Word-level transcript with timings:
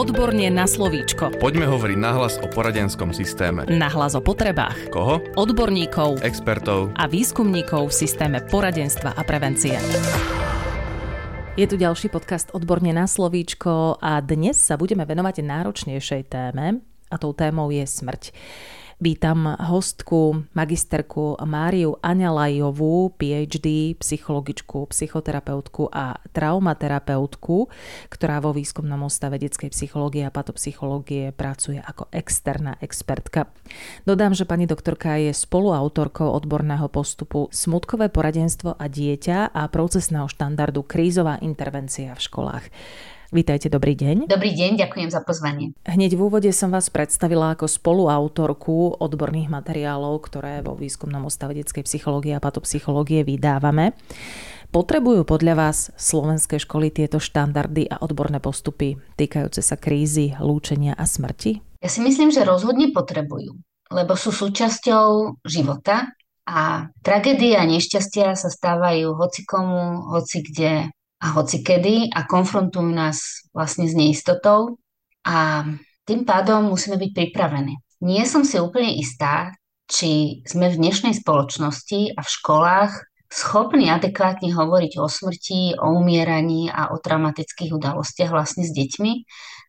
Odborne 0.00 0.48
na 0.48 0.64
slovíčko. 0.64 1.36
Poďme 1.36 1.68
hovoriť 1.68 1.98
nahlas 2.00 2.40
o 2.40 2.48
poradenskom 2.48 3.12
systéme. 3.12 3.68
Nahlas 3.68 4.16
o 4.16 4.24
potrebách. 4.24 4.88
Koho? 4.88 5.20
Odborníkov 5.36 6.24
Expertov. 6.24 6.96
a 6.96 7.04
výskumníkov 7.04 7.92
v 7.92 8.08
systéme 8.08 8.40
poradenstva 8.48 9.12
a 9.12 9.20
prevencie. 9.28 9.76
Je 11.52 11.68
tu 11.68 11.76
ďalší 11.76 12.08
podcast 12.08 12.48
Odborne 12.56 12.96
na 12.96 13.04
slovíčko 13.04 14.00
a 14.00 14.24
dnes 14.24 14.56
sa 14.56 14.80
budeme 14.80 15.04
venovať 15.04 15.44
náročnejšej 15.44 16.32
téme 16.32 16.80
a 17.12 17.16
tou 17.20 17.36
témou 17.36 17.68
je 17.68 17.84
smrť. 17.84 18.32
Vítam 19.00 19.48
hostku, 19.56 20.44
magisterku 20.52 21.40
Máriu 21.48 21.96
Aňalajovú, 22.04 23.16
PhD, 23.16 23.96
psychologičku, 23.96 24.92
psychoterapeutku 24.92 25.88
a 25.88 26.20
traumaterapeutku, 26.36 27.72
ktorá 28.12 28.44
vo 28.44 28.52
výskumnom 28.52 29.00
ústave 29.00 29.40
detskej 29.40 29.72
psychológie 29.72 30.28
a 30.28 30.28
patopsychológie 30.28 31.32
pracuje 31.32 31.80
ako 31.80 32.12
externá 32.12 32.76
expertka. 32.84 33.48
Dodám, 34.04 34.36
že 34.36 34.44
pani 34.44 34.68
doktorka 34.68 35.16
je 35.16 35.32
spoluautorkou 35.32 36.28
odborného 36.28 36.92
postupu 36.92 37.48
Smutkové 37.48 38.12
poradenstvo 38.12 38.76
a 38.76 38.84
dieťa 38.84 39.56
a 39.56 39.64
procesného 39.72 40.28
štandardu 40.28 40.84
Krízová 40.84 41.40
intervencia 41.40 42.12
v 42.12 42.20
školách. 42.20 42.68
Vítajte, 43.30 43.70
dobrý 43.70 43.94
deň. 43.94 44.26
Dobrý 44.26 44.50
deň, 44.58 44.74
ďakujem 44.74 45.06
za 45.14 45.22
pozvanie. 45.22 45.70
Hneď 45.86 46.18
v 46.18 46.20
úvode 46.26 46.50
som 46.50 46.74
vás 46.74 46.90
predstavila 46.90 47.54
ako 47.54 47.70
spoluautorku 47.70 48.98
odborných 48.98 49.46
materiálov, 49.46 50.18
ktoré 50.26 50.66
vo 50.66 50.74
výskumnom 50.74 51.22
ústave 51.22 51.54
detskej 51.54 51.86
psychológie 51.86 52.34
a 52.34 52.42
patopsychológie 52.42 53.22
vydávame. 53.22 53.94
Potrebujú 54.74 55.22
podľa 55.22 55.54
vás 55.54 55.94
slovenské 55.94 56.58
školy 56.58 56.90
tieto 56.90 57.22
štandardy 57.22 57.86
a 57.86 58.02
odborné 58.02 58.42
postupy 58.42 58.98
týkajúce 59.14 59.62
sa 59.62 59.78
krízy, 59.78 60.34
lúčenia 60.42 60.98
a 60.98 61.06
smrti? 61.06 61.62
Ja 61.78 61.86
si 61.86 62.02
myslím, 62.02 62.34
že 62.34 62.42
rozhodne 62.42 62.90
potrebujú, 62.90 63.54
lebo 63.94 64.18
sú 64.18 64.34
súčasťou 64.34 65.38
života 65.46 66.18
a 66.50 66.90
tragédie 67.06 67.54
a 67.54 67.62
nešťastia 67.62 68.34
sa 68.34 68.50
stávajú 68.50 69.14
hocikomu, 69.14 70.10
hoci 70.18 70.42
kde 70.42 70.90
a 71.20 71.26
hoci 71.36 71.60
kedy 71.60 72.10
a 72.16 72.24
konfrontujú 72.24 72.90
nás 72.90 73.44
vlastne 73.52 73.84
s 73.84 73.92
neistotou 73.92 74.80
a 75.24 75.68
tým 76.08 76.24
pádom 76.24 76.72
musíme 76.72 76.96
byť 76.96 77.10
pripravení. 77.12 77.76
Nie 78.00 78.24
som 78.24 78.42
si 78.42 78.56
úplne 78.56 78.96
istá, 78.96 79.52
či 79.84 80.40
sme 80.48 80.72
v 80.72 80.80
dnešnej 80.80 81.12
spoločnosti 81.20 82.16
a 82.16 82.20
v 82.24 82.30
školách 82.40 82.92
schopní 83.30 83.86
adekvátne 83.92 84.50
hovoriť 84.50 84.98
o 84.98 85.06
smrti, 85.06 85.78
o 85.78 86.02
umieraní 86.02 86.66
a 86.66 86.90
o 86.90 86.98
traumatických 86.98 87.70
udalostiach 87.70 88.34
vlastne 88.34 88.66
s 88.66 88.74
deťmi. 88.74 89.12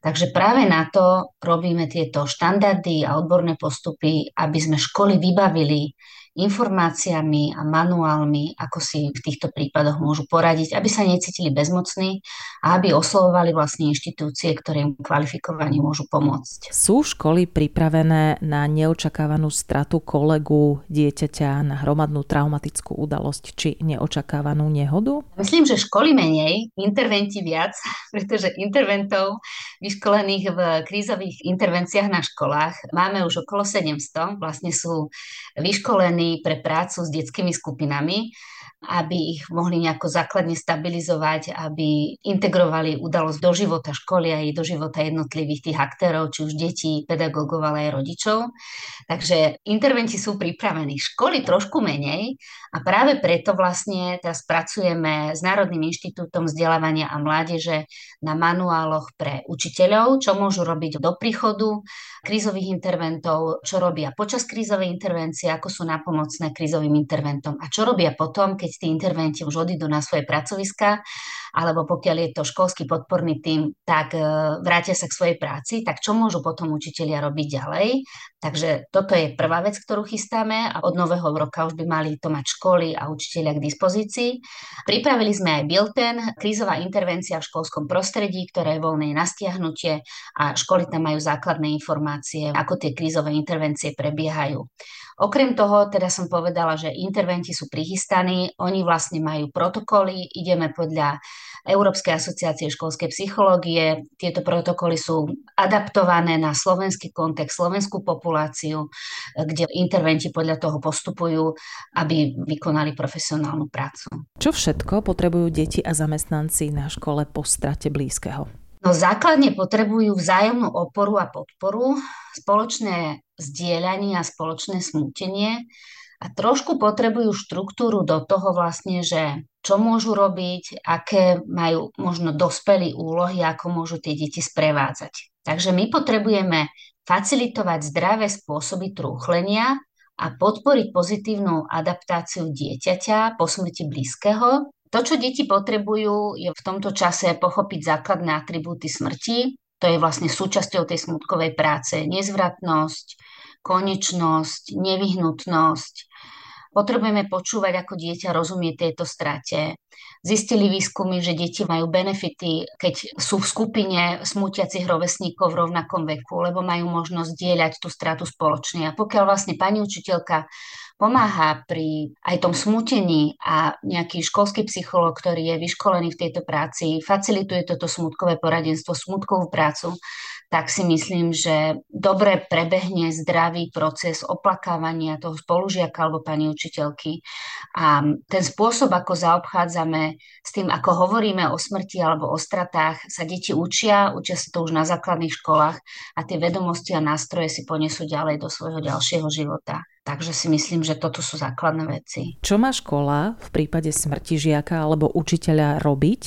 Takže 0.01 0.33
práve 0.33 0.65
na 0.65 0.89
to 0.89 1.29
robíme 1.37 1.85
tieto 1.85 2.25
štandardy 2.25 3.05
a 3.05 3.21
odborné 3.21 3.53
postupy, 3.53 4.33
aby 4.33 4.57
sme 4.57 4.81
školy 4.81 5.21
vybavili 5.21 5.93
informáciami 6.31 7.51
a 7.51 7.67
manuálmi, 7.67 8.55
ako 8.55 8.79
si 8.79 9.11
v 9.11 9.19
týchto 9.19 9.51
prípadoch 9.51 9.99
môžu 9.99 10.23
poradiť, 10.31 10.79
aby 10.79 10.87
sa 10.87 11.03
necítili 11.03 11.51
bezmocní 11.51 12.23
a 12.63 12.79
aby 12.79 12.95
oslovovali 12.95 13.51
vlastne 13.51 13.91
inštitúcie, 13.91 14.55
ktoré 14.55 14.87
im 14.87 14.91
kvalifikovane 14.95 15.75
môžu 15.83 16.07
pomôcť. 16.07 16.71
Sú 16.71 17.03
školy 17.03 17.51
pripravené 17.51 18.39
na 18.39 18.63
neočakávanú 18.71 19.51
stratu 19.51 19.99
kolegu, 19.99 20.79
dieťaťa, 20.87 21.67
na 21.67 21.75
hromadnú 21.83 22.23
traumatickú 22.23 22.95
udalosť 22.95 23.43
či 23.51 23.69
neočakávanú 23.83 24.71
nehodu? 24.71 25.27
Myslím, 25.35 25.67
že 25.67 25.75
školy 25.75 26.15
menej, 26.15 26.71
interventi 26.79 27.43
viac, 27.43 27.75
pretože 28.15 28.55
interventov 28.55 29.43
vyškolených 29.83 30.45
v 30.47 30.59
krízových 30.87 31.43
intervenciách 31.43 32.07
na 32.07 32.23
školách 32.23 32.95
máme 32.95 33.27
už 33.27 33.43
okolo 33.43 33.67
700. 33.67 34.39
Vlastne 34.39 34.71
sú 34.71 35.11
vyškolení 35.59 36.20
pripravení 36.21 36.37
pre 36.43 36.55
prácu 36.61 37.05
s 37.05 37.09
detskými 37.09 37.53
skupinami 37.53 38.29
aby 38.81 39.37
ich 39.37 39.45
mohli 39.53 39.77
nejako 39.85 40.09
základne 40.09 40.57
stabilizovať, 40.57 41.53
aby 41.53 42.17
integrovali 42.25 42.97
udalosť 42.97 43.39
do 43.39 43.51
života 43.53 43.93
školy 43.93 44.33
aj 44.33 44.57
do 44.57 44.63
života 44.65 45.05
jednotlivých 45.05 45.69
tých 45.69 45.77
aktérov, 45.77 46.33
či 46.33 46.49
už 46.49 46.53
detí, 46.57 47.05
pedagógov, 47.05 47.61
ale 47.61 47.89
aj 47.89 48.01
rodičov. 48.01 48.39
Takže 49.05 49.61
interventi 49.69 50.17
sú 50.17 50.41
pripravení. 50.41 50.97
Školy 50.97 51.45
trošku 51.45 51.77
menej 51.77 52.41
a 52.73 52.81
práve 52.81 53.21
preto 53.21 53.53
vlastne 53.53 54.17
teraz 54.17 54.41
pracujeme 54.47 55.35
s 55.37 55.45
Národným 55.45 55.91
inštitútom 55.93 56.49
vzdelávania 56.49 57.11
a 57.13 57.21
mládeže 57.21 57.85
na 58.25 58.33
manuáloch 58.33 59.13
pre 59.13 59.45
učiteľov, 59.45 60.23
čo 60.25 60.33
môžu 60.33 60.65
robiť 60.65 60.97
do 60.97 61.13
príchodu 61.19 61.85
krízových 62.25 62.71
interventov, 62.73 63.61
čo 63.61 63.77
robia 63.77 64.09
počas 64.15 64.47
krízovej 64.49 64.89
intervencie, 64.89 65.51
ako 65.53 65.67
sú 65.69 65.83
napomocné 65.85 66.49
krízovým 66.55 66.97
interventom 66.97 67.59
a 67.61 67.69
čo 67.69 67.85
robia 67.85 68.13
potom, 68.15 68.55
keď 68.55 68.70
tí 68.77 68.87
interventi 68.87 69.45
už 69.45 69.55
odídu 69.55 69.87
na 69.87 70.01
svoje 70.01 70.23
pracoviska, 70.23 71.01
alebo 71.51 71.83
pokiaľ 71.83 72.17
je 72.17 72.29
to 72.31 72.43
školský 72.47 72.87
podporný 72.87 73.43
tým, 73.43 73.75
tak 73.83 74.15
e, 74.15 74.23
vrátia 74.63 74.95
sa 74.95 75.07
k 75.07 75.15
svojej 75.15 75.37
práci, 75.37 75.83
tak 75.83 75.99
čo 75.99 76.15
môžu 76.15 76.39
potom 76.39 76.71
učitelia 76.71 77.19
robiť 77.19 77.47
ďalej? 77.59 77.87
Takže 78.41 78.89
toto 78.89 79.13
je 79.13 79.37
prvá 79.37 79.61
vec, 79.61 79.77
ktorú 79.77 80.01
chystáme 80.01 80.73
a 80.73 80.81
od 80.81 80.97
nového 80.97 81.29
roka 81.29 81.69
už 81.69 81.77
by 81.77 81.85
mali 81.85 82.17
to 82.17 82.33
mať 82.33 82.45
školy 82.57 82.97
a 82.97 83.13
učitelia 83.13 83.53
k 83.53 83.61
dispozícii. 83.61 84.41
Pripravili 84.81 85.29
sme 85.29 85.61
aj 85.61 85.63
bilten, 85.69 86.15
krízová 86.41 86.81
intervencia 86.81 87.37
v 87.37 87.45
školskom 87.45 87.85
prostredí, 87.85 88.49
ktoré 88.49 88.81
je 88.81 88.83
voľné 88.83 89.13
na 89.13 89.29
stiahnutie 89.29 90.01
a 90.41 90.57
školy 90.57 90.89
tam 90.89 91.05
majú 91.05 91.21
základné 91.21 91.69
informácie, 91.77 92.49
ako 92.49 92.81
tie 92.81 92.97
krízové 92.97 93.37
intervencie 93.37 93.93
prebiehajú. 93.93 94.65
Okrem 95.21 95.53
toho, 95.53 95.85
teda 95.85 96.09
som 96.09 96.25
povedala, 96.25 96.73
že 96.73 96.89
interventi 96.89 97.53
sú 97.53 97.69
prichystaní, 97.69 98.57
oni 98.57 98.81
vlastne 98.81 99.21
majú 99.21 99.53
protokoly, 99.53 100.25
ideme 100.33 100.73
podľa 100.73 101.21
Európskej 101.65 102.17
asociácie 102.17 102.73
školskej 102.73 103.09
psychológie. 103.13 104.07
Tieto 104.17 104.41
protokoly 104.41 104.97
sú 104.97 105.29
adaptované 105.53 106.37
na 106.41 106.57
slovenský 106.57 107.13
kontext, 107.13 107.57
slovenskú 107.61 108.01
populáciu, 108.01 108.89
kde 109.37 109.69
interventi 109.77 110.33
podľa 110.33 110.57
toho 110.57 110.77
postupujú, 110.81 111.53
aby 111.97 112.33
vykonali 112.45 112.97
profesionálnu 112.97 113.69
prácu. 113.69 114.09
Čo 114.41 114.51
všetko 114.53 115.05
potrebujú 115.05 115.47
deti 115.53 115.79
a 115.85 115.93
zamestnanci 115.93 116.73
na 116.73 116.89
škole 116.89 117.29
po 117.29 117.45
strate 117.45 117.93
blízkeho? 117.93 118.49
No 118.81 118.97
základne 118.97 119.53
potrebujú 119.53 120.17
vzájomnú 120.17 120.65
oporu 120.73 121.21
a 121.21 121.29
podporu, 121.29 122.01
spoločné 122.33 123.21
zdieľanie 123.37 124.17
a 124.17 124.25
spoločné 124.25 124.81
smútenie 124.81 125.69
a 126.21 126.25
trošku 126.29 126.77
potrebujú 126.77 127.33
štruktúru 127.33 128.05
do 128.05 128.21
toho 128.21 128.53
vlastne, 128.53 129.01
že 129.01 129.41
čo 129.65 129.81
môžu 129.81 130.13
robiť, 130.13 130.85
aké 130.85 131.41
majú 131.49 131.89
možno 131.97 132.29
dospelí 132.29 132.93
úlohy, 132.93 133.41
ako 133.41 133.73
môžu 133.73 133.97
tie 133.97 134.13
deti 134.13 134.39
sprevádzať. 134.39 135.41
Takže 135.41 135.73
my 135.73 135.89
potrebujeme 135.89 136.69
facilitovať 137.09 137.79
zdravé 137.81 138.29
spôsoby 138.29 138.93
trúchlenia 138.93 139.81
a 140.21 140.25
podporiť 140.37 140.93
pozitívnu 140.93 141.65
adaptáciu 141.65 142.53
dieťaťa 142.53 143.41
po 143.41 143.49
smrti 143.49 143.89
blízkeho 143.89 144.69
to, 144.91 144.99
čo 145.07 145.15
deti 145.15 145.47
potrebujú, 145.47 146.35
je 146.35 146.51
v 146.51 146.61
tomto 146.67 146.91
čase 146.91 147.39
pochopiť 147.39 147.79
základné 147.79 148.35
atribúty 148.35 148.91
smrti. 148.91 149.55
To 149.79 149.87
je 149.87 149.97
vlastne 149.97 150.27
súčasťou 150.27 150.83
tej 150.83 150.99
smutkovej 150.99 151.55
práce. 151.55 152.03
Nezvratnosť, 152.03 153.15
konečnosť, 153.63 154.75
nevyhnutnosť. 154.75 156.10
Potrebujeme 156.71 157.27
počúvať, 157.27 157.83
ako 157.83 157.99
dieťa 157.99 158.31
rozumie 158.31 158.79
tejto 158.79 159.03
strate. 159.03 159.75
Zistili 160.23 160.71
výskumy, 160.71 161.19
že 161.19 161.35
deti 161.35 161.67
majú 161.67 161.91
benefity, 161.91 162.63
keď 162.79 163.19
sú 163.19 163.43
v 163.43 163.49
skupine 163.51 164.01
smutiacich 164.23 164.87
rovesníkov 164.87 165.51
v 165.51 165.67
rovnakom 165.67 166.07
veku, 166.07 166.39
lebo 166.39 166.63
majú 166.63 166.87
možnosť 166.87 167.35
dieľať 167.35 167.73
tú 167.83 167.91
stratu 167.91 168.23
spoločne. 168.23 168.87
A 168.87 168.95
pokiaľ 168.95 169.23
vlastne 169.27 169.59
pani 169.59 169.83
učiteľka 169.83 170.47
pomáha 170.95 171.65
pri 171.65 172.13
aj 172.23 172.37
tom 172.39 172.53
smutení 172.53 173.35
a 173.41 173.73
nejaký 173.83 174.21
školský 174.21 174.69
psychológ, 174.69 175.17
ktorý 175.17 175.51
je 175.51 175.55
vyškolený 175.67 176.13
v 176.13 176.19
tejto 176.23 176.45
práci, 176.45 177.01
facilituje 177.01 177.65
toto 177.65 177.89
smutkové 177.89 178.37
poradenstvo, 178.37 178.93
smutkovú 178.95 179.49
prácu, 179.49 179.97
tak 180.51 180.67
si 180.67 180.83
myslím, 180.83 181.31
že 181.31 181.79
dobre 181.87 182.43
prebehne 182.43 183.15
zdravý 183.15 183.71
proces 183.71 184.19
oplakávania 184.19 185.15
toho 185.15 185.39
spolužiaka 185.39 185.95
alebo 186.03 186.19
pani 186.19 186.51
učiteľky. 186.51 187.23
A 187.79 188.03
ten 188.27 188.43
spôsob, 188.43 188.91
ako 188.91 189.15
zaobchádzame 189.15 190.19
s 190.43 190.51
tým, 190.51 190.67
ako 190.67 191.07
hovoríme 191.07 191.47
o 191.47 191.55
smrti 191.55 192.03
alebo 192.03 192.27
o 192.27 192.35
stratách, 192.35 192.99
sa 193.07 193.23
deti 193.23 193.55
učia, 193.55 194.11
učia 194.11 194.35
sa 194.35 194.51
to 194.51 194.67
už 194.67 194.75
na 194.75 194.83
základných 194.83 195.31
školách 195.31 195.79
a 196.19 196.19
tie 196.27 196.35
vedomosti 196.35 196.91
a 196.91 196.99
nástroje 196.99 197.47
si 197.47 197.61
ponesú 197.63 198.03
ďalej 198.03 198.43
do 198.43 198.51
svojho 198.51 198.83
ďalšieho 198.83 199.31
života. 199.31 199.87
Takže 200.03 200.35
si 200.35 200.51
myslím, 200.51 200.83
že 200.83 200.99
toto 200.99 201.23
sú 201.23 201.39
základné 201.39 201.87
veci. 201.87 202.35
Čo 202.43 202.59
má 202.59 202.75
škola 202.75 203.39
v 203.39 203.49
prípade 203.55 203.93
smrti 203.93 204.35
žiaka 204.35 204.83
alebo 204.83 205.07
učiteľa 205.07 205.79
robiť, 205.79 206.23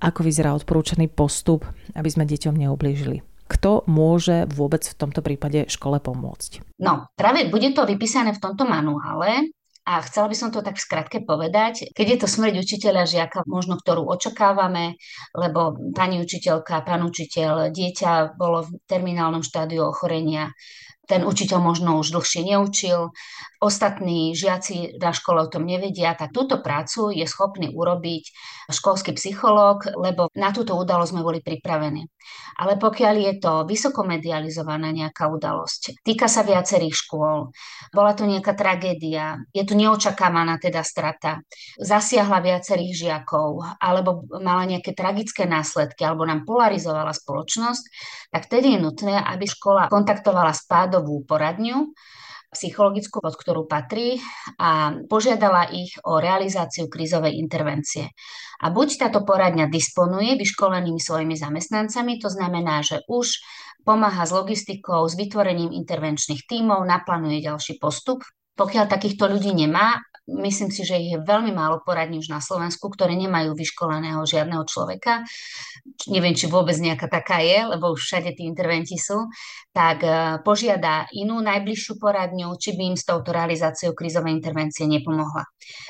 Ako 0.00 0.24
vyzerá 0.24 0.56
odporúčaný 0.56 1.12
postup, 1.12 1.68
aby 1.92 2.08
sme 2.08 2.24
deťom 2.24 2.56
neublížili? 2.56 3.29
Kto 3.50 3.82
môže 3.90 4.46
vôbec 4.46 4.86
v 4.86 4.94
tomto 4.94 5.26
prípade 5.26 5.66
škole 5.66 5.98
pomôcť? 5.98 6.78
No, 6.78 7.10
práve 7.18 7.50
bude 7.50 7.74
to 7.74 7.82
vypísané 7.82 8.30
v 8.30 8.42
tomto 8.42 8.62
manuále, 8.62 9.50
a 9.90 10.04
chcela 10.06 10.30
by 10.30 10.36
som 10.36 10.52
to 10.52 10.62
tak 10.62 10.78
v 10.78 10.86
skratke 10.86 11.18
povedať, 11.24 11.90
keď 11.96 12.06
je 12.06 12.18
to 12.22 12.28
smrť 12.30 12.54
učiteľa 12.62 13.10
žiaka, 13.10 13.42
možno 13.48 13.74
ktorú 13.80 14.06
očakávame, 14.06 15.00
lebo 15.34 15.74
pani 15.96 16.22
učiteľka, 16.22 16.84
pán 16.86 17.02
učiteľ, 17.02 17.74
dieťa 17.74 18.36
bolo 18.38 18.68
v 18.68 18.76
terminálnom 18.86 19.40
štádiu 19.40 19.88
ochorenia, 19.88 20.52
ten 21.10 21.26
učiteľ 21.26 21.58
možno 21.58 21.98
už 21.98 22.14
dlhšie 22.14 22.46
neučil, 22.46 23.10
ostatní 23.60 24.32
žiaci 24.32 24.96
na 24.96 25.12
škole 25.12 25.44
o 25.44 25.50
tom 25.52 25.68
nevedia, 25.68 26.16
tak 26.16 26.32
túto 26.32 26.62
prácu 26.64 27.12
je 27.12 27.26
schopný 27.28 27.74
urobiť 27.74 28.24
školský 28.72 29.12
psychológ, 29.18 29.84
lebo 29.98 30.32
na 30.38 30.54
túto 30.54 30.78
udalosť 30.78 31.10
sme 31.12 31.26
boli 31.26 31.44
pripravení. 31.44 32.08
Ale 32.56 32.80
pokiaľ 32.80 33.14
je 33.20 33.32
to 33.42 33.52
vysokomedializovaná 33.68 34.94
nejaká 34.94 35.28
udalosť, 35.28 36.00
týka 36.00 36.30
sa 36.30 36.40
viacerých 36.40 36.94
škôl, 36.94 37.52
bola 37.92 38.12
to 38.16 38.24
nejaká 38.24 38.56
tragédia, 38.56 39.42
je 39.52 39.66
tu 39.66 39.76
neočakávaná 39.76 40.56
teda 40.56 40.80
strata, 40.80 41.44
zasiahla 41.76 42.40
viacerých 42.40 42.92
žiakov, 42.96 43.60
alebo 43.76 44.24
mala 44.40 44.64
nejaké 44.64 44.96
tragické 44.96 45.44
následky, 45.44 46.00
alebo 46.06 46.24
nám 46.24 46.48
polarizovala 46.48 47.12
spoločnosť, 47.12 47.84
tak 48.32 48.46
vtedy 48.48 48.76
je 48.76 48.78
nutné, 48.80 49.14
aby 49.20 49.44
škola 49.44 49.90
kontaktovala 49.92 50.54
spádovú 51.00 51.24
poradňu, 51.24 51.96
psychologickú, 52.52 53.24
pod 53.24 53.34
ktorú 53.40 53.64
patrí 53.64 54.20
a 54.60 55.00
požiadala 55.08 55.72
ich 55.72 55.96
o 56.04 56.20
realizáciu 56.20 56.92
krízovej 56.92 57.40
intervencie. 57.40 58.12
A 58.60 58.68
buď 58.68 59.08
táto 59.08 59.24
poradňa 59.24 59.72
disponuje 59.72 60.36
vyškolenými 60.36 61.00
svojimi 61.00 61.40
zamestnancami, 61.40 62.20
to 62.20 62.28
znamená, 62.28 62.84
že 62.84 63.00
už 63.08 63.40
pomáha 63.80 64.28
s 64.28 64.34
logistikou, 64.34 65.08
s 65.08 65.16
vytvorením 65.16 65.72
intervenčných 65.72 66.44
tímov, 66.44 66.84
naplánuje 66.84 67.48
ďalší 67.48 67.80
postup. 67.80 68.20
Pokiaľ 68.60 68.92
takýchto 68.92 69.24
ľudí 69.24 69.56
nemá, 69.56 69.96
myslím 70.38 70.70
si, 70.70 70.86
že 70.86 70.94
ich 70.94 71.16
je 71.16 71.20
veľmi 71.20 71.50
málo 71.50 71.82
poradní 71.82 72.22
už 72.22 72.30
na 72.30 72.38
Slovensku, 72.38 72.86
ktoré 72.88 73.18
nemajú 73.18 73.58
vyškoleného 73.58 74.22
žiadneho 74.22 74.62
človeka. 74.64 75.26
Neviem, 76.06 76.38
či 76.38 76.46
vôbec 76.46 76.78
nejaká 76.78 77.10
taká 77.10 77.42
je, 77.42 77.66
lebo 77.66 77.90
už 77.90 78.00
všade 78.00 78.38
tí 78.38 78.46
interventi 78.46 78.94
sú. 78.94 79.26
Tak 79.74 79.98
e, 80.02 80.10
požiada 80.46 81.10
inú 81.10 81.42
najbližšiu 81.42 81.98
poradňu, 81.98 82.54
či 82.56 82.78
by 82.78 82.94
im 82.94 82.96
s 82.96 83.04
touto 83.06 83.34
realizáciou 83.34 83.92
krízovej 83.92 84.30
intervencie 84.30 84.86
nepomohla. 84.86 85.42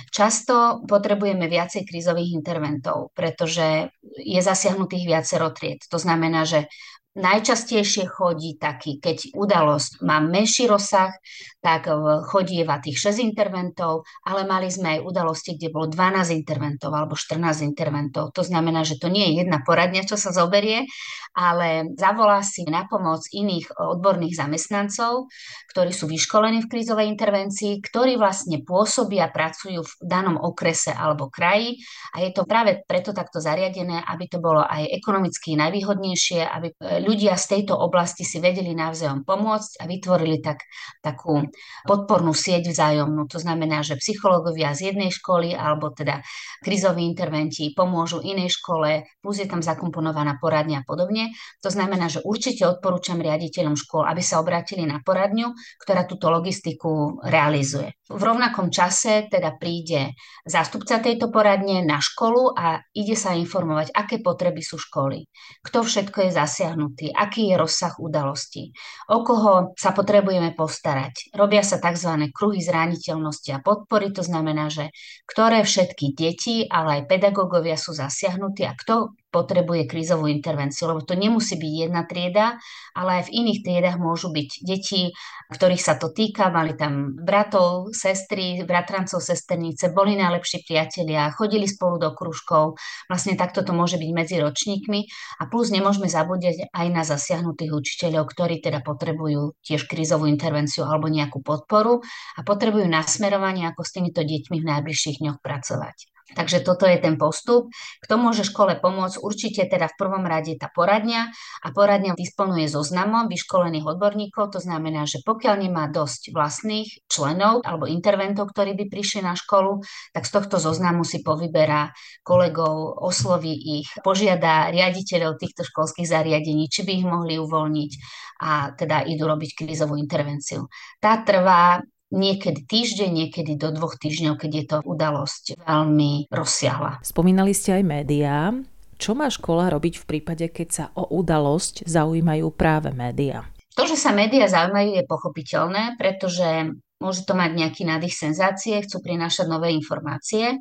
Často 0.09 0.85
potrebujeme 0.89 1.45
viacej 1.47 1.85
krízových 1.85 2.33
interventov, 2.33 3.13
pretože 3.13 3.93
je 4.17 4.41
zasiahnutých 4.41 5.05
viacero 5.05 5.53
tried. 5.53 5.85
To 5.93 5.99
znamená, 6.01 6.49
že 6.49 6.71
Najčastejšie 7.11 8.07
chodí 8.07 8.55
taký, 8.55 9.03
keď 9.03 9.35
udalosť 9.35 9.99
má 10.07 10.23
menší 10.23 10.71
rozsah, 10.71 11.11
tak 11.59 11.91
chodieva 12.31 12.79
tých 12.79 13.11
6 13.11 13.19
interventov, 13.19 14.07
ale 14.23 14.47
mali 14.47 14.71
sme 14.71 14.95
aj 14.97 15.01
udalosti, 15.03 15.59
kde 15.59 15.75
bolo 15.75 15.91
12 15.91 16.31
interventov 16.31 16.95
alebo 16.95 17.19
14 17.19 17.67
interventov. 17.67 18.31
To 18.31 18.47
znamená, 18.47 18.87
že 18.87 18.97
to 19.03 19.11
nie 19.11 19.27
je 19.27 19.43
jedna 19.43 19.59
poradňa, 19.67 20.07
čo 20.07 20.15
sa 20.15 20.31
zoberie, 20.31 20.87
ale 21.35 21.91
zavolá 21.99 22.47
si 22.47 22.62
na 22.71 22.87
pomoc 22.87 23.27
iných 23.35 23.75
odborných 23.75 24.39
zamestnancov, 24.39 25.27
ktorí 25.75 25.91
sú 25.91 26.07
vyškolení 26.07 26.62
v 26.62 26.71
krízovej 26.71 27.11
intervencii, 27.11 27.83
ktorí 27.91 28.23
vlastne 28.23 28.62
pôsobia, 28.62 29.35
pracujú 29.35 29.83
v 29.83 29.93
danom 29.99 30.39
okrese 30.39 30.95
alebo 30.95 31.27
kraji 31.27 31.83
a 32.15 32.23
je 32.23 32.31
to 32.31 32.47
práve 32.47 32.87
preto 32.87 33.11
takto 33.11 33.43
zariadené, 33.43 33.99
aby 34.07 34.31
to 34.31 34.39
bolo 34.39 34.62
aj 34.62 34.87
ekonomicky 34.95 35.59
najvýhodnejšie, 35.59 36.47
aby 36.47 36.71
ľudia 37.02 37.37
z 37.37 37.47
tejto 37.56 37.76
oblasti 37.76 38.25
si 38.25 38.41
vedeli 38.41 38.73
navzájom 38.73 39.25
pomôcť 39.25 39.81
a 39.81 39.85
vytvorili 39.85 40.41
tak, 40.41 40.64
takú 41.05 41.44
podpornú 41.85 42.32
sieť 42.32 42.73
vzájomnú. 42.73 43.29
To 43.29 43.38
znamená, 43.41 43.85
že 43.85 44.00
psychológovia 44.00 44.73
z 44.73 44.93
jednej 44.93 45.12
školy 45.12 45.52
alebo 45.52 45.93
teda 45.93 46.25
krizoví 46.64 47.05
interventi 47.05 47.73
pomôžu 47.76 48.25
inej 48.25 48.56
škole, 48.56 49.05
plus 49.20 49.37
je 49.41 49.49
tam 49.49 49.61
zakomponovaná 49.61 50.41
poradňa 50.41 50.82
a 50.82 50.87
podobne. 50.87 51.35
To 51.61 51.69
znamená, 51.69 52.08
že 52.08 52.25
určite 52.25 52.64
odporúčam 52.64 53.20
riaditeľom 53.20 53.76
škôl, 53.76 54.08
aby 54.08 54.23
sa 54.25 54.41
obratili 54.41 54.88
na 54.88 55.05
poradňu, 55.05 55.52
ktorá 55.82 56.08
túto 56.08 56.32
logistiku 56.32 57.20
realizuje. 57.25 58.00
V 58.11 58.19
rovnakom 58.19 58.75
čase 58.75 59.31
teda 59.31 59.55
príde 59.55 60.19
zástupca 60.43 60.99
tejto 60.99 61.31
poradne 61.31 61.87
na 61.87 62.03
školu 62.03 62.51
a 62.59 62.83
ide 62.91 63.15
sa 63.15 63.39
informovať, 63.39 63.95
aké 63.95 64.19
potreby 64.19 64.67
sú 64.67 64.83
školy, 64.83 65.31
kto 65.62 65.87
všetko 65.87 66.27
je 66.27 66.31
zasiahnutý, 66.35 67.07
aký 67.15 67.55
je 67.55 67.55
rozsah 67.55 67.95
udalostí, 68.03 68.75
o 69.15 69.23
koho 69.23 69.79
sa 69.79 69.95
potrebujeme 69.95 70.59
postarať. 70.59 71.31
Robia 71.39 71.62
sa 71.62 71.79
tzv. 71.79 72.35
kruhy 72.35 72.59
zraniteľnosti 72.59 73.51
a 73.55 73.62
podpory, 73.62 74.11
to 74.11 74.27
znamená, 74.27 74.67
že 74.67 74.91
ktoré 75.31 75.62
všetky 75.62 76.11
deti, 76.11 76.67
ale 76.67 77.07
aj 77.07 77.15
pedagógovia 77.15 77.79
sú 77.79 77.95
zasiahnutí 77.95 78.67
a 78.67 78.75
kto 78.75 79.15
potrebuje 79.31 79.87
krízovú 79.87 80.27
intervenciu, 80.27 80.91
lebo 80.91 81.06
to 81.06 81.15
nemusí 81.15 81.55
byť 81.55 81.73
jedna 81.87 82.03
trieda, 82.05 82.59
ale 82.99 83.23
aj 83.23 83.31
v 83.31 83.35
iných 83.43 83.61
triedach 83.62 83.97
môžu 83.97 84.35
byť 84.35 84.50
deti, 84.67 85.15
ktorých 85.50 85.82
sa 85.82 85.94
to 85.99 86.11
týka, 86.11 86.50
mali 86.50 86.75
tam 86.75 87.15
bratov, 87.15 87.94
sestry, 87.94 88.62
bratrancov, 88.67 89.23
sesternice, 89.23 89.94
boli 89.94 90.19
najlepší 90.19 90.67
priatelia, 90.67 91.31
chodili 91.35 91.71
spolu 91.71 92.03
do 92.03 92.11
kružkov, 92.15 92.79
vlastne 93.06 93.38
takto 93.38 93.62
to 93.62 93.71
môže 93.71 93.99
byť 93.99 94.11
medzi 94.11 94.37
ročníkmi. 94.43 95.00
A 95.41 95.47
plus 95.47 95.71
nemôžeme 95.71 96.11
zabúdať 96.11 96.71
aj 96.75 96.87
na 96.91 97.03
zasiahnutých 97.06 97.71
učiteľov, 97.71 98.31
ktorí 98.35 98.59
teda 98.59 98.83
potrebujú 98.83 99.55
tiež 99.62 99.87
krízovú 99.87 100.26
intervenciu 100.26 100.87
alebo 100.87 101.06
nejakú 101.06 101.38
podporu 101.43 102.03
a 102.35 102.41
potrebujú 102.43 102.87
nasmerovanie, 102.91 103.71
ako 103.71 103.83
s 103.87 103.94
týmito 103.94 104.21
deťmi 104.26 104.56
v 104.59 104.69
najbližších 104.69 105.23
dňoch 105.23 105.38
pracovať. 105.38 106.10
Takže 106.35 106.62
toto 106.62 106.87
je 106.87 106.99
ten 106.99 107.19
postup. 107.19 107.71
Kto 108.03 108.15
môže 108.21 108.47
škole 108.47 108.79
pomôcť? 108.79 109.19
Určite 109.19 109.67
teda 109.67 109.91
v 109.91 109.99
prvom 109.99 110.25
rade 110.27 110.55
tá 110.55 110.71
poradňa 110.71 111.31
a 111.65 111.69
poradňa 111.75 112.15
disponuje 112.15 112.71
zoznamom 112.71 113.27
vyškolených 113.27 113.87
odborníkov. 113.87 114.55
To 114.55 114.61
znamená, 114.62 115.06
že 115.11 115.23
pokiaľ 115.27 115.55
nemá 115.67 115.91
dosť 115.91 116.31
vlastných 116.31 117.11
členov 117.11 117.67
alebo 117.67 117.91
interventov, 117.91 118.55
ktorí 118.55 118.79
by 118.79 118.85
prišli 118.87 119.21
na 119.27 119.35
školu, 119.35 119.82
tak 120.15 120.27
z 120.27 120.31
tohto 120.31 120.56
zoznamu 120.62 121.03
si 121.03 121.23
povyberá 121.27 121.91
kolegov, 122.23 123.00
osloví 123.03 123.83
ich, 123.83 123.88
požiada 124.06 124.71
riaditeľov 124.71 125.41
týchto 125.41 125.67
školských 125.67 126.06
zariadení, 126.06 126.71
či 126.71 126.87
by 126.87 126.93
ich 126.94 127.06
mohli 127.06 127.35
uvoľniť 127.38 127.93
a 128.40 128.73
teda 128.73 129.05
idú 129.05 129.28
robiť 129.28 129.50
krízovú 129.52 130.00
intervenciu. 130.00 130.71
Tá 130.97 131.21
trvá 131.21 131.85
niekedy 132.11 132.67
týždeň, 132.67 133.11
niekedy 133.11 133.55
do 133.55 133.71
dvoch 133.71 133.97
týždňov, 133.97 134.35
keď 134.37 134.50
je 134.50 134.64
to 134.67 134.76
udalosť 134.83 135.45
veľmi 135.62 136.29
rozsiahla. 136.31 137.00
Spomínali 137.02 137.55
ste 137.55 137.81
aj 137.81 137.85
médiá. 137.87 138.55
Čo 139.00 139.17
má 139.17 139.33
škola 139.33 139.73
robiť 139.73 140.05
v 140.05 140.05
prípade, 140.05 140.45
keď 140.52 140.69
sa 140.69 140.85
o 140.93 141.09
udalosť 141.09 141.88
zaujímajú 141.88 142.52
práve 142.52 142.93
médiá? 142.93 143.49
To, 143.79 143.88
že 143.88 143.97
sa 143.97 144.12
médiá 144.12 144.45
zaujímajú, 144.45 144.93
je 144.93 145.05
pochopiteľné, 145.09 145.97
pretože 145.97 146.76
môže 147.00 147.25
to 147.25 147.33
mať 147.33 147.50
nejaký 147.57 147.83
nádych 147.88 148.12
senzácie, 148.12 148.85
chcú 148.85 149.00
prinášať 149.00 149.49
nové 149.49 149.73
informácie. 149.73 150.61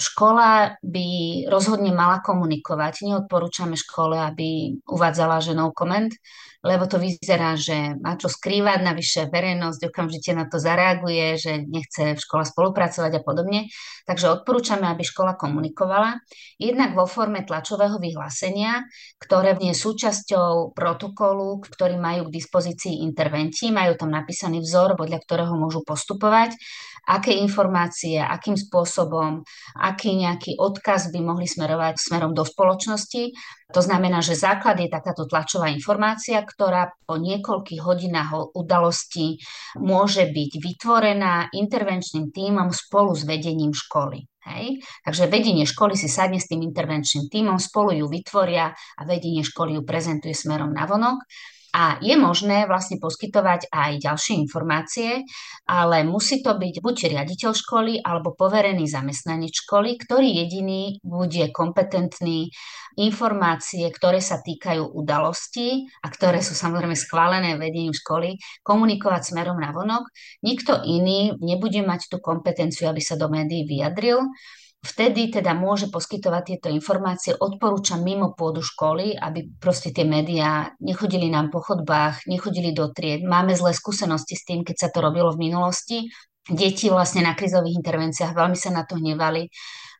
Škola 0.00 0.80
by 0.80 1.06
rozhodne 1.50 1.92
mala 1.92 2.24
komunikovať. 2.24 3.04
Neodporúčame 3.04 3.76
škole, 3.76 4.16
aby 4.16 4.78
uvádzala, 4.88 5.44
že 5.44 5.52
no 5.52 5.74
comment, 5.74 6.08
lebo 6.62 6.90
to 6.90 6.98
vyzerá, 6.98 7.54
že 7.54 7.94
má 8.02 8.18
čo 8.18 8.26
skrývať, 8.26 8.82
navyše 8.82 9.20
verejnosť 9.30 9.90
okamžite 9.90 10.34
na 10.34 10.50
to 10.50 10.58
zareaguje, 10.58 11.38
že 11.38 11.52
nechce 11.66 12.18
škola 12.18 12.42
spolupracovať 12.42 13.12
a 13.18 13.22
podobne. 13.22 13.70
Takže 14.06 14.42
odporúčame, 14.42 14.86
aby 14.90 15.06
škola 15.06 15.38
komunikovala, 15.38 16.18
jednak 16.58 16.98
vo 16.98 17.06
forme 17.06 17.46
tlačového 17.46 18.02
vyhlásenia, 18.02 18.86
ktoré 19.22 19.54
je 19.58 19.74
súčasťou 19.74 20.74
protokolu, 20.74 21.62
ktorý 21.62 21.94
majú 21.98 22.26
k 22.26 22.34
dispozícii 22.38 23.06
interventi, 23.06 23.70
majú 23.70 23.94
tam 23.94 24.10
napísaný 24.10 24.62
vzor, 24.62 24.98
podľa 24.98 25.18
ktorého 25.22 25.54
môžu 25.58 25.82
postupovať, 25.82 26.54
aké 27.10 27.34
informácie, 27.34 28.22
akým 28.22 28.54
spôsobom, 28.54 29.42
aký 29.74 30.14
nejaký 30.14 30.54
odkaz 30.56 31.10
by 31.10 31.18
mohli 31.18 31.50
smerovať 31.50 31.98
smerom 31.98 32.32
do 32.32 32.46
spoločnosti 32.46 33.34
to 33.68 33.84
znamená, 33.84 34.24
že 34.24 34.32
základ 34.32 34.80
je 34.80 34.88
takáto 34.88 35.28
tlačová 35.28 35.68
informácia, 35.68 36.40
ktorá 36.40 36.88
po 37.04 37.20
niekoľkých 37.20 37.84
hodinách 37.84 38.56
udalosti 38.56 39.36
môže 39.76 40.24
byť 40.24 40.52
vytvorená 40.56 41.52
intervenčným 41.52 42.32
tímom 42.32 42.72
spolu 42.72 43.12
s 43.12 43.28
vedením 43.28 43.76
školy. 43.76 44.24
Hej? 44.48 44.80
Takže 45.04 45.28
vedenie 45.28 45.68
školy 45.68 46.00
si 46.00 46.08
sadne 46.08 46.40
s 46.40 46.48
tým 46.48 46.64
intervenčným 46.64 47.28
tímom, 47.28 47.60
spolu 47.60 47.92
ju 47.92 48.08
vytvoria 48.08 48.72
a 48.72 49.00
vedenie 49.04 49.44
školy 49.44 49.76
ju 49.76 49.84
prezentuje 49.84 50.32
smerom 50.32 50.72
na 50.72 50.88
vonok. 50.88 51.20
A 51.76 52.00
je 52.00 52.16
možné 52.16 52.64
vlastne 52.64 52.96
poskytovať 52.96 53.68
aj 53.68 54.00
ďalšie 54.00 54.40
informácie, 54.40 55.28
ale 55.68 56.00
musí 56.00 56.40
to 56.40 56.56
byť 56.56 56.74
buď 56.80 56.96
riaditeľ 57.12 57.52
školy 57.52 58.00
alebo 58.00 58.32
poverený 58.32 58.88
zamestnanec 58.88 59.52
školy, 59.52 60.00
ktorý 60.00 60.28
jediný 60.44 60.96
bude 61.04 61.52
kompetentný 61.52 62.48
informácie, 62.98 63.84
ktoré 63.92 64.18
sa 64.18 64.40
týkajú 64.40 64.96
udalostí 64.96 65.86
a 66.02 66.08
ktoré 66.08 66.40
sú 66.42 66.56
samozrejme 66.56 66.96
schválené 66.96 67.54
vedením 67.60 67.94
školy, 67.94 68.40
komunikovať 68.64 69.30
smerom 69.30 69.60
na 69.60 69.70
vonok. 69.70 70.08
Nikto 70.42 70.82
iný 70.82 71.36
nebude 71.38 71.84
mať 71.84 72.10
tú 72.10 72.18
kompetenciu, 72.18 72.90
aby 72.90 72.98
sa 73.04 73.14
do 73.14 73.30
médií 73.30 73.68
vyjadril 73.68 74.24
vtedy 74.82 75.34
teda 75.34 75.54
môže 75.54 75.90
poskytovať 75.90 76.42
tieto 76.44 76.68
informácie. 76.70 77.34
Odporúčam 77.34 78.02
mimo 78.02 78.34
pôdu 78.34 78.62
školy, 78.62 79.18
aby 79.18 79.50
proste 79.58 79.90
tie 79.90 80.06
médiá 80.06 80.72
nechodili 80.78 81.26
nám 81.26 81.50
po 81.50 81.58
chodbách, 81.58 82.26
nechodili 82.30 82.70
do 82.70 82.90
tried. 82.94 83.26
Máme 83.26 83.54
zlé 83.58 83.74
skúsenosti 83.74 84.38
s 84.38 84.46
tým, 84.46 84.62
keď 84.62 84.76
sa 84.76 84.88
to 84.94 85.02
robilo 85.02 85.34
v 85.34 85.50
minulosti. 85.50 86.06
Deti 86.48 86.88
vlastne 86.88 87.26
na 87.26 87.36
krizových 87.36 87.76
intervenciách 87.76 88.32
veľmi 88.32 88.56
sa 88.56 88.72
na 88.72 88.88
to 88.88 88.96
hnevali 88.96 89.50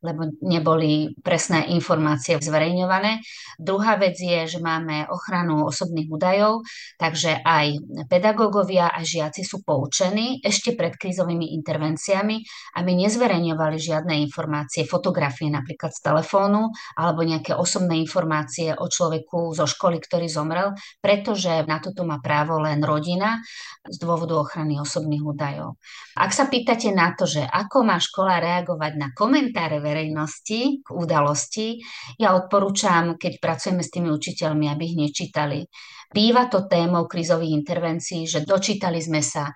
lebo 0.03 0.31
neboli 0.43 1.13
presné 1.21 1.69
informácie 1.75 2.39
zverejňované. 2.39 3.21
Druhá 3.59 3.99
vec 3.99 4.17
je, 4.19 4.47
že 4.47 4.61
máme 4.63 5.11
ochranu 5.11 5.67
osobných 5.67 6.09
údajov, 6.09 6.63
takže 6.97 7.43
aj 7.43 7.79
pedagógovia 8.07 8.91
a 8.91 9.03
žiaci 9.03 9.43
sú 9.43 9.63
poučení 9.67 10.39
ešte 10.41 10.79
pred 10.79 10.95
krízovými 10.95 11.53
intervenciami, 11.59 12.37
aby 12.79 12.91
nezverejňovali 12.95 13.77
žiadne 13.77 14.15
informácie, 14.23 14.87
fotografie 14.87 15.51
napríklad 15.51 15.91
z 15.91 16.01
telefónu 16.01 16.71
alebo 16.95 17.27
nejaké 17.27 17.55
osobné 17.59 17.99
informácie 17.99 18.73
o 18.75 18.87
človeku 18.87 19.53
zo 19.55 19.67
školy, 19.67 19.99
ktorý 19.99 20.27
zomrel, 20.31 20.75
pretože 21.03 21.67
na 21.67 21.83
toto 21.83 22.07
má 22.07 22.23
právo 22.23 22.63
len 22.63 22.81
rodina 22.81 23.43
z 23.85 23.97
dôvodu 23.99 24.39
ochrany 24.39 24.79
osobných 24.79 25.25
údajov. 25.25 25.81
Ak 26.19 26.31
sa 26.35 26.47
pýtate 26.47 26.91
na 26.95 27.15
to, 27.15 27.27
že 27.27 27.43
ako 27.43 27.87
má 27.87 27.99
škola 27.99 28.39
reagovať 28.39 28.93
na 28.99 29.09
komentáre 29.15 29.79
verejnosti 29.89 30.85
k 30.85 30.89
udalosti, 30.93 31.81
ja 32.21 32.37
odporúčam, 32.37 33.17
keď 33.17 33.41
pracujeme 33.41 33.81
s 33.81 33.89
tými 33.89 34.13
učiteľmi, 34.13 34.69
aby 34.69 34.83
ich 34.85 34.97
nečítali. 35.01 35.65
Býva 36.13 36.49
to 36.53 36.69
témou 36.69 37.09
krizových 37.09 37.57
intervencií, 37.57 38.29
že 38.29 38.45
dočítali 38.45 39.01
sme 39.01 39.25
sa 39.25 39.49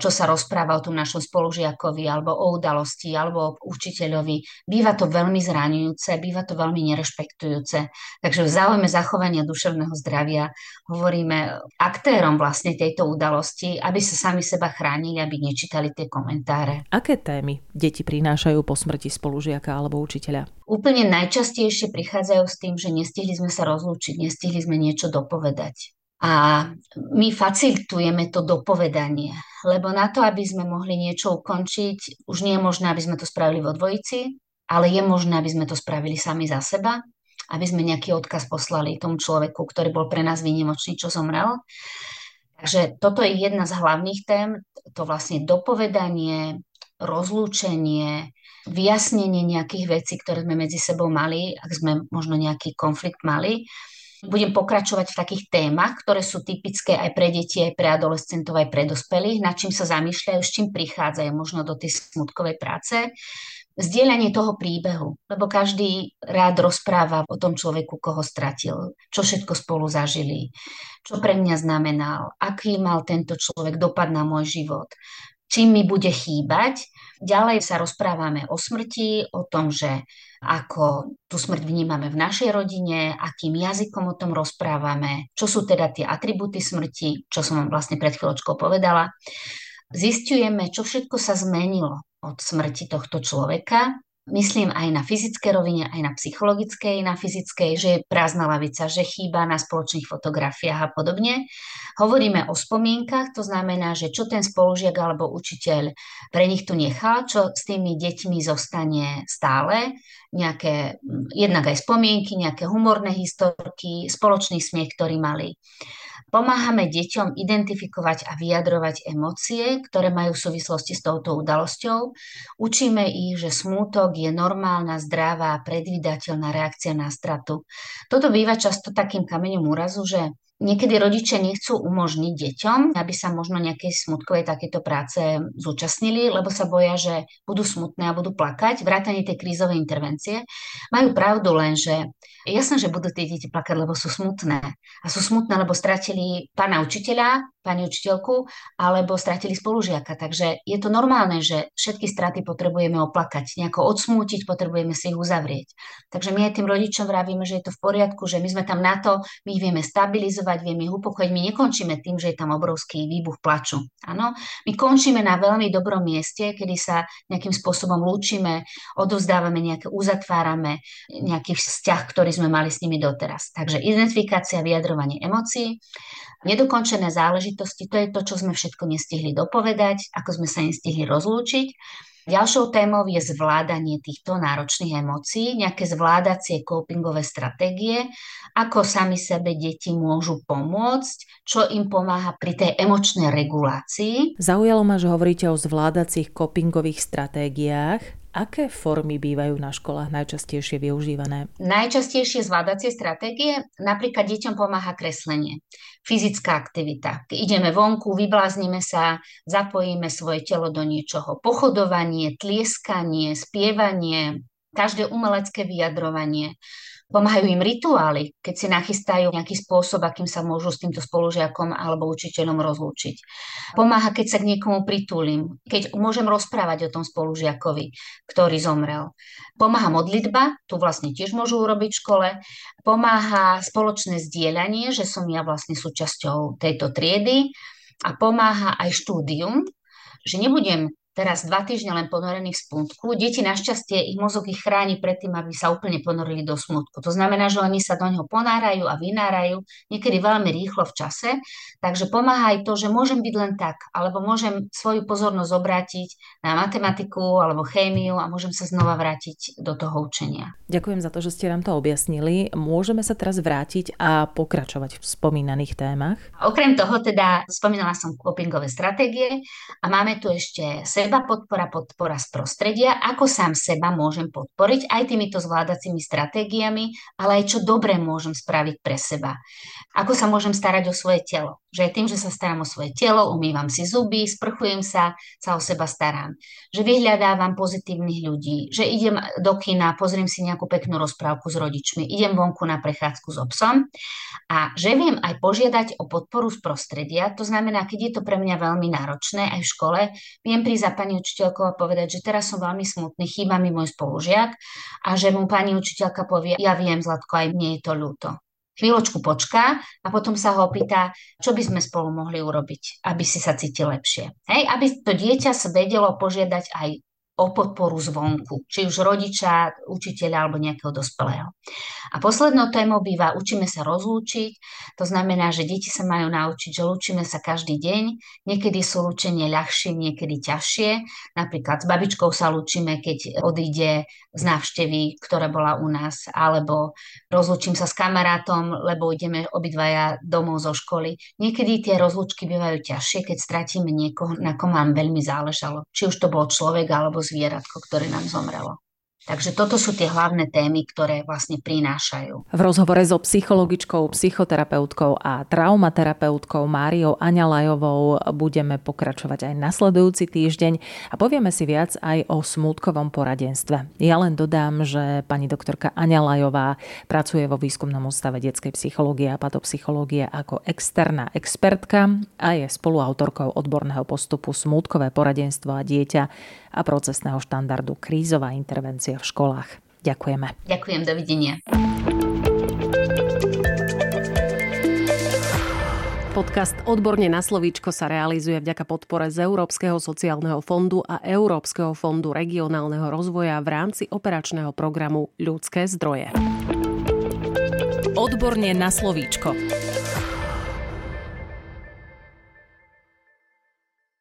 čo 0.00 0.08
sa 0.08 0.24
rozpráva 0.24 0.80
o 0.80 0.82
tom 0.82 0.96
našom 0.96 1.20
spolužiakovi 1.20 2.08
alebo 2.08 2.32
o 2.32 2.56
udalosti 2.56 3.12
alebo 3.12 3.38
o 3.44 3.56
učiteľovi. 3.60 4.64
Býva 4.64 4.96
to 4.96 5.04
veľmi 5.06 5.36
zraňujúce, 5.36 6.16
býva 6.16 6.48
to 6.48 6.56
veľmi 6.56 6.90
nerešpektujúce. 6.90 7.78
Takže 8.24 8.40
v 8.40 8.50
záujme 8.50 8.88
zachovania 8.88 9.44
duševného 9.44 9.92
zdravia 10.00 10.48
hovoríme 10.88 11.60
aktérom 11.76 12.40
vlastne 12.40 12.74
tejto 12.74 13.04
udalosti, 13.04 13.76
aby 13.76 14.00
sa 14.00 14.32
sami 14.32 14.40
seba 14.40 14.72
chránili, 14.72 15.20
aby 15.20 15.36
nečítali 15.36 15.92
tie 15.92 16.08
komentáre. 16.08 16.88
Aké 16.88 17.20
témy 17.20 17.60
deti 17.76 18.00
prinášajú 18.00 18.64
po 18.64 18.72
smrti 18.72 19.12
spolužiaka 19.12 19.76
alebo 19.76 20.00
učiteľa? 20.00 20.48
Úplne 20.64 21.10
najčastejšie 21.12 21.92
prichádzajú 21.92 22.44
s 22.46 22.56
tým, 22.56 22.74
že 22.78 22.94
nestihli 22.94 23.34
sme 23.34 23.50
sa 23.50 23.66
rozlúčiť, 23.66 24.16
nestihli 24.16 24.62
sme 24.62 24.78
niečo 24.78 25.10
dopovedať. 25.10 25.99
A 26.20 26.68
my 27.16 27.28
facilitujeme 27.32 28.28
to 28.28 28.44
dopovedanie, 28.44 29.32
lebo 29.64 29.88
na 29.88 30.12
to, 30.12 30.20
aby 30.20 30.44
sme 30.44 30.68
mohli 30.68 31.00
niečo 31.00 31.40
ukončiť, 31.40 32.28
už 32.28 32.44
nie 32.44 32.60
je 32.60 32.62
možné, 32.64 32.92
aby 32.92 33.00
sme 33.00 33.16
to 33.16 33.24
spravili 33.24 33.64
vo 33.64 33.72
dvojici, 33.72 34.36
ale 34.68 34.92
je 34.92 35.00
možné, 35.00 35.40
aby 35.40 35.48
sme 35.48 35.64
to 35.64 35.72
spravili 35.72 36.20
sami 36.20 36.44
za 36.44 36.60
seba, 36.60 37.00
aby 37.56 37.64
sme 37.64 37.80
nejaký 37.88 38.12
odkaz 38.12 38.52
poslali 38.52 39.00
tomu 39.00 39.16
človeku, 39.16 39.64
ktorý 39.64 39.96
bol 39.96 40.12
pre 40.12 40.20
nás 40.20 40.44
výnimočný, 40.44 41.00
čo 41.00 41.08
zomrel. 41.08 41.56
Takže 42.60 43.00
toto 43.00 43.24
je 43.24 43.40
jedna 43.40 43.64
z 43.64 43.80
hlavných 43.80 44.20
tém, 44.28 44.60
to 44.92 45.08
vlastne 45.08 45.48
dopovedanie, 45.48 46.60
rozlúčenie, 47.00 48.28
vyjasnenie 48.68 49.40
nejakých 49.40 49.88
vecí, 49.88 50.20
ktoré 50.20 50.44
sme 50.44 50.52
medzi 50.52 50.76
sebou 50.76 51.08
mali, 51.08 51.56
ak 51.56 51.70
sme 51.72 52.04
možno 52.12 52.36
nejaký 52.36 52.76
konflikt 52.76 53.24
mali 53.24 53.64
budem 54.26 54.52
pokračovať 54.52 55.06
v 55.12 55.18
takých 55.18 55.42
témach, 55.48 55.96
ktoré 56.04 56.20
sú 56.20 56.44
typické 56.44 56.92
aj 56.98 57.16
pre 57.16 57.32
deti, 57.32 57.64
aj 57.64 57.72
pre 57.72 57.88
adolescentov, 57.88 58.60
aj 58.60 58.68
pre 58.68 58.84
dospelých, 58.84 59.40
nad 59.40 59.56
čím 59.56 59.72
sa 59.72 59.88
zamýšľajú, 59.88 60.40
s 60.44 60.50
čím 60.52 60.66
prichádzajú 60.74 61.30
možno 61.32 61.64
do 61.64 61.72
tej 61.78 61.96
smutkovej 61.96 62.60
práce. 62.60 63.08
Zdieľanie 63.80 64.28
toho 64.34 64.60
príbehu, 64.60 65.16
lebo 65.24 65.48
každý 65.48 66.12
rád 66.20 66.60
rozpráva 66.60 67.24
o 67.24 67.40
tom 67.40 67.56
človeku, 67.56 67.96
koho 67.96 68.20
stratil, 68.20 68.92
čo 69.08 69.24
všetko 69.24 69.56
spolu 69.56 69.88
zažili, 69.88 70.52
čo 71.00 71.16
pre 71.16 71.32
mňa 71.32 71.56
znamenal, 71.56 72.36
aký 72.36 72.76
mal 72.76 73.08
tento 73.08 73.40
človek 73.40 73.80
dopad 73.80 74.12
na 74.12 74.20
môj 74.20 74.44
život, 74.44 74.90
čím 75.48 75.72
mi 75.72 75.82
bude 75.88 76.12
chýbať. 76.12 76.84
Ďalej 77.24 77.64
sa 77.64 77.80
rozprávame 77.80 78.44
o 78.52 78.60
smrti, 78.60 79.32
o 79.32 79.48
tom, 79.48 79.72
že 79.72 80.04
ako 80.40 81.16
tú 81.28 81.36
smrť 81.36 81.62
vnímame 81.68 82.08
v 82.08 82.16
našej 82.16 82.48
rodine, 82.48 83.12
akým 83.12 83.52
jazykom 83.60 84.08
o 84.08 84.18
tom 84.18 84.32
rozprávame, 84.32 85.28
čo 85.36 85.44
sú 85.44 85.68
teda 85.68 85.92
tie 85.92 86.08
atributy 86.08 86.64
smrti, 86.64 87.28
čo 87.28 87.44
som 87.44 87.60
vám 87.60 87.68
vlastne 87.68 88.00
pred 88.00 88.16
chvíľočkou 88.16 88.56
povedala. 88.56 89.12
Zistujeme, 89.92 90.72
čo 90.72 90.80
všetko 90.80 91.16
sa 91.20 91.36
zmenilo 91.36 92.00
od 92.24 92.40
smrti 92.40 92.88
tohto 92.88 93.20
človeka 93.20 94.00
myslím 94.30 94.70
aj 94.70 94.88
na 94.94 95.02
fyzické 95.02 95.52
rovine, 95.52 95.90
aj 95.90 96.00
na 96.00 96.12
psychologickej, 96.14 97.02
na 97.02 97.14
fyzickej, 97.18 97.70
že 97.76 97.88
je 97.90 98.02
prázdna 98.06 98.46
lavica, 98.46 98.86
že 98.86 99.06
chýba 99.06 99.44
na 99.44 99.58
spoločných 99.58 100.06
fotografiách 100.06 100.80
a 100.80 100.92
podobne. 100.94 101.50
Hovoríme 101.98 102.48
o 102.48 102.54
spomienkach, 102.54 103.36
to 103.36 103.44
znamená, 103.44 103.92
že 103.92 104.14
čo 104.14 104.24
ten 104.30 104.40
spolužiak 104.40 104.94
alebo 104.96 105.28
učiteľ 105.28 105.92
pre 106.32 106.44
nich 106.48 106.64
tu 106.64 106.72
nechal, 106.78 107.28
čo 107.28 107.52
s 107.52 107.62
tými 107.66 107.98
deťmi 107.98 108.38
zostane 108.40 109.28
stále, 109.28 109.98
nejaké, 110.30 111.02
jednak 111.34 111.66
aj 111.66 111.82
spomienky, 111.82 112.38
nejaké 112.38 112.64
humorné 112.70 113.10
historky, 113.10 114.06
spoločný 114.06 114.62
smiech, 114.62 114.94
ktorý 114.94 115.18
mali. 115.18 115.58
Pomáhame 116.30 116.86
deťom 116.86 117.34
identifikovať 117.34 118.30
a 118.30 118.38
vyjadrovať 118.38 119.10
emócie, 119.10 119.82
ktoré 119.82 120.14
majú 120.14 120.32
v 120.32 120.42
súvislosti 120.46 120.94
s 120.94 121.02
touto 121.02 121.34
udalosťou. 121.34 122.14
Učíme 122.62 123.04
ich, 123.10 123.34
že 123.36 123.50
smútok 123.50 124.14
je 124.14 124.30
normálna, 124.30 125.02
zdravá, 125.02 125.58
predvídateľná 125.66 126.54
reakcia 126.54 126.94
na 126.94 127.10
stratu. 127.10 127.66
Toto 128.06 128.30
býva 128.30 128.54
často 128.54 128.94
takým 128.94 129.26
kameňom 129.26 129.66
úrazu, 129.66 130.06
že 130.06 130.30
Niekedy 130.60 131.00
rodičia 131.00 131.40
nechcú 131.40 131.80
umožniť 131.80 132.34
deťom, 132.36 132.80
aby 132.92 133.12
sa 133.16 133.32
možno 133.32 133.56
nejakej 133.56 133.96
smutkovej 133.96 134.44
takéto 134.44 134.84
práce 134.84 135.40
zúčastnili, 135.56 136.28
lebo 136.28 136.52
sa 136.52 136.68
boja, 136.68 137.00
že 137.00 137.14
budú 137.48 137.64
smutné 137.64 138.12
a 138.12 138.16
budú 138.16 138.36
plakať, 138.36 138.84
vrátanie 138.84 139.24
tej 139.24 139.40
krízovej 139.40 139.80
intervencie. 139.80 140.44
Majú 140.92 141.16
pravdu 141.16 141.56
len, 141.56 141.80
že 141.80 142.12
jasné, 142.44 142.76
že 142.76 142.92
budú 142.92 143.08
tie 143.08 143.24
deti 143.24 143.48
plakať, 143.48 143.72
lebo 143.72 143.96
sú 143.96 144.12
smutné. 144.12 144.60
A 144.76 145.06
sú 145.08 145.24
smutné, 145.24 145.56
lebo 145.56 145.72
stratili 145.72 146.52
pána 146.52 146.84
učiteľa, 146.84 147.40
pani 147.60 147.84
učiteľku, 147.86 148.48
alebo 148.80 149.20
stratili 149.20 149.52
spolužiaka. 149.52 150.16
Takže 150.16 150.64
je 150.64 150.78
to 150.80 150.88
normálne, 150.88 151.44
že 151.44 151.68
všetky 151.76 152.08
straty 152.08 152.40
potrebujeme 152.40 152.96
oplakať, 153.00 153.60
nejako 153.60 153.84
odsmútiť, 153.84 154.48
potrebujeme 154.48 154.96
si 154.96 155.12
ich 155.12 155.18
uzavrieť. 155.18 155.72
Takže 156.08 156.32
my 156.32 156.48
aj 156.48 156.56
tým 156.56 156.66
rodičom 156.66 157.04
vravíme, 157.04 157.44
že 157.44 157.60
je 157.60 157.64
to 157.68 157.72
v 157.76 157.80
poriadku, 157.80 158.24
že 158.24 158.40
my 158.40 158.48
sme 158.48 158.62
tam 158.64 158.80
na 158.80 158.98
to, 158.98 159.20
my 159.44 159.50
ich 159.52 159.62
vieme 159.62 159.84
stabilizovať, 159.84 160.64
vieme 160.64 160.88
ich 160.88 160.94
upokojiť, 160.94 161.30
my 161.30 161.40
nekončíme 161.52 161.94
tým, 162.00 162.16
že 162.16 162.32
je 162.32 162.36
tam 162.40 162.50
obrovský 162.56 163.04
výbuch 163.06 163.38
plaču. 163.44 163.84
Áno, 164.08 164.32
my 164.64 164.72
končíme 164.74 165.20
na 165.20 165.36
veľmi 165.36 165.68
dobrom 165.68 166.00
mieste, 166.00 166.56
kedy 166.56 166.76
sa 166.80 167.04
nejakým 167.28 167.52
spôsobom 167.52 168.00
lúčime, 168.00 168.64
odovzdávame 168.96 169.60
nejaké, 169.60 169.86
uzatvárame 169.92 170.80
nejaký 171.12 171.52
vzťah, 171.52 172.00
ktorý 172.08 172.32
sme 172.32 172.48
mali 172.48 172.72
s 172.72 172.80
nimi 172.80 172.96
doteraz. 172.96 173.52
Takže 173.52 173.78
identifikácia, 173.84 174.64
vyjadrovanie 174.64 175.20
emócií, 175.20 175.76
Nedokončené 176.40 177.12
záležitosti, 177.12 177.49
to 177.56 177.96
je 177.96 178.06
to, 178.10 178.20
čo 178.22 178.34
sme 178.38 178.52
všetko 178.52 178.84
nestihli 178.90 179.32
dopovedať, 179.32 180.12
ako 180.12 180.42
sme 180.42 180.48
sa 180.50 180.60
nestihli 180.62 181.06
rozlúčiť. 181.06 181.68
Ďalšou 182.28 182.68
témou 182.68 183.08
je 183.08 183.16
zvládanie 183.16 183.98
týchto 184.04 184.36
náročných 184.36 185.00
emócií, 185.00 185.56
nejaké 185.56 185.88
zvládacie 185.88 186.60
copingové 186.62 187.24
stratégie, 187.24 188.12
ako 188.52 188.84
sami 188.84 189.16
sebe 189.16 189.56
deti 189.56 189.96
môžu 189.96 190.44
pomôcť, 190.44 191.18
čo 191.48 191.64
im 191.72 191.88
pomáha 191.88 192.36
pri 192.36 192.54
tej 192.60 192.70
emočnej 192.76 193.32
regulácii. 193.32 194.36
Zaujalo 194.36 194.84
ma, 194.84 195.00
že 195.00 195.08
hovoríte 195.08 195.48
o 195.48 195.56
zvládacích 195.56 196.36
copingových 196.36 197.00
stratégiách. 197.00 198.19
Aké 198.30 198.70
formy 198.70 199.18
bývajú 199.18 199.58
na 199.58 199.74
školách 199.74 200.14
najčastejšie 200.14 200.78
využívané? 200.78 201.50
Najčastejšie 201.58 202.46
zvládacie 202.46 202.94
stratégie 202.94 203.58
napríklad 203.82 204.30
deťom 204.30 204.54
pomáha 204.54 204.94
kreslenie, 204.94 205.58
fyzická 206.06 206.54
aktivita. 206.54 207.26
Ideme 207.34 207.74
vonku, 207.74 208.14
vybláznime 208.14 208.78
sa, 208.78 209.18
zapojíme 209.50 210.06
svoje 210.06 210.46
telo 210.46 210.70
do 210.70 210.86
niečoho. 210.86 211.42
Pochodovanie, 211.42 212.38
tlieskanie, 212.38 213.34
spievanie, 213.34 214.46
každé 214.78 215.10
umelecké 215.10 215.66
vyjadrovanie 215.66 216.54
Pomáhajú 217.10 217.50
im 217.50 217.58
rituály, 217.58 218.38
keď 218.38 218.54
si 218.54 218.66
nachystajú 218.70 219.34
nejaký 219.34 219.58
spôsob, 219.58 220.06
akým 220.06 220.30
sa 220.30 220.46
môžu 220.46 220.70
s 220.70 220.78
týmto 220.78 221.02
spolužiakom 221.02 221.74
alebo 221.74 222.06
učiteľom 222.06 222.62
rozlúčiť. 222.62 223.16
Pomáha, 223.74 224.14
keď 224.14 224.26
sa 224.30 224.38
k 224.38 224.54
niekomu 224.54 224.86
pritúlim, 224.86 225.58
keď 225.66 225.90
môžem 225.98 226.30
rozprávať 226.30 226.86
o 226.86 226.92
tom 226.94 227.02
spolužiakovi, 227.02 227.90
ktorý 228.30 228.56
zomrel. 228.62 229.10
Pomáha 229.58 229.90
modlitba, 229.90 230.54
tu 230.70 230.78
vlastne 230.78 231.10
tiež 231.10 231.34
môžu 231.34 231.58
urobiť 231.58 231.90
v 231.90 232.00
škole. 232.00 232.28
Pomáha 232.86 233.58
spoločné 233.58 234.22
zdieľanie, 234.22 234.94
že 234.94 235.02
som 235.02 235.26
ja 235.26 235.42
vlastne 235.42 235.74
súčasťou 235.74 236.62
tejto 236.62 236.94
triedy 236.94 237.50
a 238.06 238.14
pomáha 238.14 238.78
aj 238.78 238.94
štúdium, 238.94 239.66
že 240.22 240.38
nebudem 240.38 240.94
teraz 241.14 241.42
dva 241.46 241.66
týždne 241.66 241.92
len 241.92 242.06
ponorených 242.06 242.56
v 242.56 242.66
smutku. 242.66 243.18
Deti 243.18 243.42
našťastie, 243.42 244.14
ich 244.14 244.18
mozog 244.18 244.46
ich 244.46 244.62
chráni 244.62 245.02
pred 245.02 245.18
tým, 245.18 245.34
aby 245.34 245.50
sa 245.50 245.74
úplne 245.74 245.98
ponorili 246.00 246.46
do 246.46 246.54
smutku. 246.54 247.02
To 247.02 247.10
znamená, 247.10 247.50
že 247.50 247.60
oni 247.60 247.82
sa 247.82 247.98
do 247.98 248.06
neho 248.06 248.24
ponárajú 248.26 248.86
a 248.86 248.94
vynárajú 248.96 249.62
niekedy 249.90 250.22
veľmi 250.22 250.50
rýchlo 250.54 250.86
v 250.86 250.96
čase, 250.96 251.30
takže 251.82 252.08
pomáha 252.08 252.54
aj 252.54 252.62
to, 252.62 252.78
že 252.78 252.88
môžem 252.88 253.20
byť 253.20 253.34
len 253.34 253.52
tak, 253.58 253.90
alebo 253.90 254.22
môžem 254.22 254.70
svoju 254.70 255.04
pozornosť 255.04 255.52
obrátiť 255.52 256.08
na 256.46 256.54
matematiku 256.54 257.42
alebo 257.42 257.66
chémiu 257.66 258.16
a 258.16 258.30
môžem 258.30 258.54
sa 258.54 258.64
znova 258.70 258.94
vrátiť 258.94 259.58
do 259.58 259.74
toho 259.74 260.06
učenia. 260.06 260.54
Ďakujem 260.70 261.00
za 261.02 261.10
to, 261.10 261.18
že 261.18 261.34
ste 261.34 261.50
nám 261.50 261.66
to 261.66 261.74
objasnili. 261.74 262.54
Môžeme 262.54 263.02
sa 263.02 263.18
teraz 263.18 263.42
vrátiť 263.42 263.98
a 263.98 264.30
pokračovať 264.30 265.02
v 265.02 265.04
spomínaných 265.04 265.74
témach? 265.74 266.18
Okrem 266.38 266.78
toho 266.78 267.02
teda 267.02 267.42
spomínala 267.50 267.92
som 267.98 268.14
copingové 268.14 268.70
stratégie 268.70 269.42
a 269.82 269.86
máme 269.90 270.22
tu 270.22 270.30
ešte 270.30 270.86
seba 271.00 271.24
podpora, 271.24 271.66
podpora 271.72 272.20
z 272.20 272.28
prostredia, 272.28 273.00
ako 273.00 273.24
sám 273.24 273.56
seba 273.56 273.88
môžem 273.88 274.28
podporiť 274.28 274.92
aj 274.92 275.02
týmito 275.08 275.40
zvládacími 275.40 275.96
stratégiami, 275.96 276.92
ale 277.16 277.40
aj 277.40 277.44
čo 277.56 277.58
dobre 277.64 277.96
môžem 277.96 278.36
spraviť 278.36 278.76
pre 278.84 279.00
seba. 279.00 279.40
Ako 279.96 280.12
sa 280.12 280.28
môžem 280.28 280.52
starať 280.52 280.92
o 280.92 280.94
svoje 280.94 281.24
telo. 281.24 281.58
Že 281.70 281.94
tým, 281.94 282.06
že 282.10 282.18
sa 282.18 282.34
starám 282.34 282.62
o 282.62 282.68
svoje 282.68 282.90
telo, 282.94 283.30
umývam 283.30 283.70
si 283.70 283.86
zuby, 283.86 284.26
sprchujem 284.26 284.82
sa, 284.82 285.14
sa 285.38 285.54
o 285.54 285.60
seba 285.62 285.86
starám. 285.86 286.34
Že 286.74 286.82
vyhľadávam 286.82 287.54
pozitívnych 287.54 288.26
ľudí, 288.26 288.74
že 288.74 288.86
idem 288.86 289.18
do 289.38 289.54
kina, 289.58 289.94
pozriem 289.94 290.26
si 290.26 290.42
nejakú 290.42 290.66
peknú 290.66 290.98
rozprávku 290.98 291.46
s 291.46 291.56
rodičmi, 291.58 292.06
idem 292.06 292.34
vonku 292.34 292.66
na 292.66 292.82
prechádzku 292.82 293.28
s 293.30 293.38
obsom 293.38 293.86
a 294.50 294.74
že 294.74 294.98
viem 294.98 295.14
aj 295.22 295.38
požiadať 295.38 295.86
o 296.02 296.10
podporu 296.10 296.50
z 296.50 296.58
prostredia, 296.58 297.30
to 297.30 297.46
znamená, 297.46 297.86
keď 297.86 297.98
je 298.02 298.12
to 298.18 298.20
pre 298.26 298.34
mňa 298.34 298.58
veľmi 298.58 298.90
náročné 298.90 299.46
aj 299.54 299.60
v 299.62 299.70
škole, 299.70 300.00
viem 300.42 300.66
prísť 300.66 300.89
pani 300.94 301.18
učiteľkou 301.18 301.64
a 301.64 301.78
povedať, 301.78 302.18
že 302.18 302.24
teraz 302.24 302.50
som 302.50 302.62
veľmi 302.62 302.84
smutný, 302.84 303.24
chýba 303.26 303.58
mi 303.58 303.74
môj 303.74 303.92
spolužiak 303.92 304.50
a 305.06 305.10
že 305.16 305.34
mu 305.34 305.44
pani 305.50 305.74
učiteľka 305.74 306.28
povie, 306.28 306.56
ja 306.60 306.78
viem, 306.78 307.00
Zlatko, 307.00 307.36
aj 307.36 307.48
mne 307.52 307.68
je 307.76 307.80
to 307.80 307.92
ľúto. 307.96 308.30
Chvíľočku 308.80 309.20
počká 309.20 309.76
a 309.76 310.08
potom 310.08 310.40
sa 310.40 310.56
ho 310.56 310.64
opýta, 310.64 311.12
čo 311.36 311.52
by 311.52 311.60
sme 311.60 311.80
spolu 311.84 312.08
mohli 312.16 312.40
urobiť, 312.40 313.04
aby 313.04 313.24
si 313.28 313.36
sa 313.36 313.52
cítil 313.52 313.92
lepšie. 313.92 314.32
Hej, 314.48 314.62
aby 314.72 314.86
to 315.04 315.12
dieťa 315.12 315.52
vedelo 315.68 316.16
požiadať 316.16 316.64
aj 316.72 316.88
o 317.40 317.56
podporu 317.56 317.96
zvonku, 317.96 318.68
či 318.68 318.84
už 318.84 319.00
rodiča, 319.00 319.72
učiteľa 319.88 320.36
alebo 320.44 320.60
nejakého 320.60 320.92
dospelého. 320.92 321.48
A 322.12 322.16
poslednou 322.20 322.68
témou 322.68 323.00
býva 323.00 323.32
učíme 323.32 323.64
sa 323.64 323.80
rozlúčiť, 323.80 324.52
to 325.00 325.04
znamená, 325.08 325.48
že 325.48 325.64
deti 325.64 325.88
sa 325.88 326.04
majú 326.04 326.28
naučiť, 326.28 326.70
že 326.76 326.82
lúčime 326.84 327.24
sa 327.24 327.40
každý 327.40 327.80
deň, 327.80 328.02
niekedy 328.44 328.84
sú 328.84 329.08
lúčenie 329.08 329.48
ľahšie, 329.48 329.96
niekedy 329.96 330.42
ťažšie, 330.44 330.90
napríklad 331.38 331.80
s 331.80 331.86
babičkou 331.88 332.28
sa 332.34 332.52
lúčime, 332.52 333.00
keď 333.00 333.40
odíde 333.40 334.04
z 334.30 334.42
návštevy, 334.46 335.18
ktorá 335.18 335.50
bola 335.50 335.80
u 335.80 335.88
nás, 335.90 336.30
alebo 336.30 336.94
rozlúčim 337.32 337.74
sa 337.74 337.88
s 337.88 337.94
kamarátom, 337.96 338.84
lebo 338.86 339.10
ideme 339.10 339.46
obidvaja 339.50 340.20
domov 340.22 340.62
zo 340.62 340.74
školy. 340.74 341.18
Niekedy 341.40 341.82
tie 341.82 341.94
rozlúčky 341.98 342.46
bývajú 342.46 342.78
ťažšie, 342.84 343.26
keď 343.26 343.38
stratíme 343.38 343.90
niekoho, 343.90 344.38
na 344.38 344.54
kom 344.54 344.70
vám 344.70 344.94
veľmi 344.94 345.18
záležalo. 345.18 345.86
Či 345.90 346.10
už 346.10 346.16
to 346.22 346.28
bol 346.30 346.46
človek 346.46 346.86
alebo 346.90 347.22
zvieratko, 347.30 347.78
ktoré 347.86 348.10
nám 348.10 348.26
zomrelo. 348.26 348.82
Takže 349.28 349.52
toto 349.52 349.76
sú 349.76 349.92
tie 349.92 350.08
hlavné 350.08 350.48
témy, 350.48 350.88
ktoré 350.88 351.28
vlastne 351.28 351.60
prinášajú. 351.60 352.50
V 352.56 352.60
rozhovore 352.60 353.04
so 353.04 353.20
psychologičkou, 353.20 354.08
psychoterapeutkou 354.16 355.20
a 355.20 355.44
traumaterapeutkou 355.44 356.64
Máriou 356.64 357.20
Aňalajovou 357.20 358.16
budeme 358.32 358.80
pokračovať 358.80 359.52
aj 359.52 359.54
nasledujúci 359.60 360.24
týždeň 360.24 360.72
a 361.12 361.14
povieme 361.20 361.52
si 361.52 361.68
viac 361.68 362.00
aj 362.00 362.32
o 362.32 362.40
smútkovom 362.40 363.12
poradenstve. 363.12 363.92
Ja 364.00 364.16
len 364.16 364.40
dodám, 364.40 364.88
že 364.88 365.20
pani 365.28 365.52
doktorka 365.52 365.92
Aňalajová 365.92 366.80
pracuje 367.04 367.44
vo 367.44 367.60
výskumnom 367.60 368.08
ústave 368.08 368.40
detskej 368.40 368.72
psychológie 368.72 369.28
a 369.28 369.36
patopsychológie 369.36 370.32
ako 370.32 370.64
externá 370.64 371.28
expertka 371.36 372.08
a 372.40 372.56
je 372.56 372.66
spoluautorkou 372.66 373.52
odborného 373.52 374.02
postupu 374.08 374.56
Smútkové 374.56 375.12
poradenstvo 375.12 375.76
a 375.76 375.84
dieťa 375.84 376.22
a 376.70 376.80
procesného 376.86 377.42
štandardu 377.42 377.98
Krízová 377.98 378.54
intervencia 378.54 379.09
v 379.16 379.24
školách. 379.24 379.70
Ďakujeme. 380.04 380.46
Ďakujem, 380.68 381.02
dovidenia. 381.04 381.52
Podcast 386.30 386.78
Odborne 386.86 387.26
na 387.26 387.42
slovíčko 387.42 387.90
sa 387.90 388.06
realizuje 388.06 388.62
vďaka 388.62 388.86
podpore 388.86 389.34
z 389.34 389.44
Európskeho 389.44 389.98
sociálneho 389.98 390.62
fondu 390.62 391.02
a 391.02 391.18
Európskeho 391.26 391.90
fondu 391.92 392.30
regionálneho 392.30 393.10
rozvoja 393.10 393.58
v 393.58 393.68
rámci 393.68 394.06
operačného 394.06 394.70
programu 394.70 395.34
Ľudské 395.42 395.90
zdroje. 395.90 396.30
Odborne 398.14 398.70
na 398.78 398.94
slovíčko. 398.94 399.52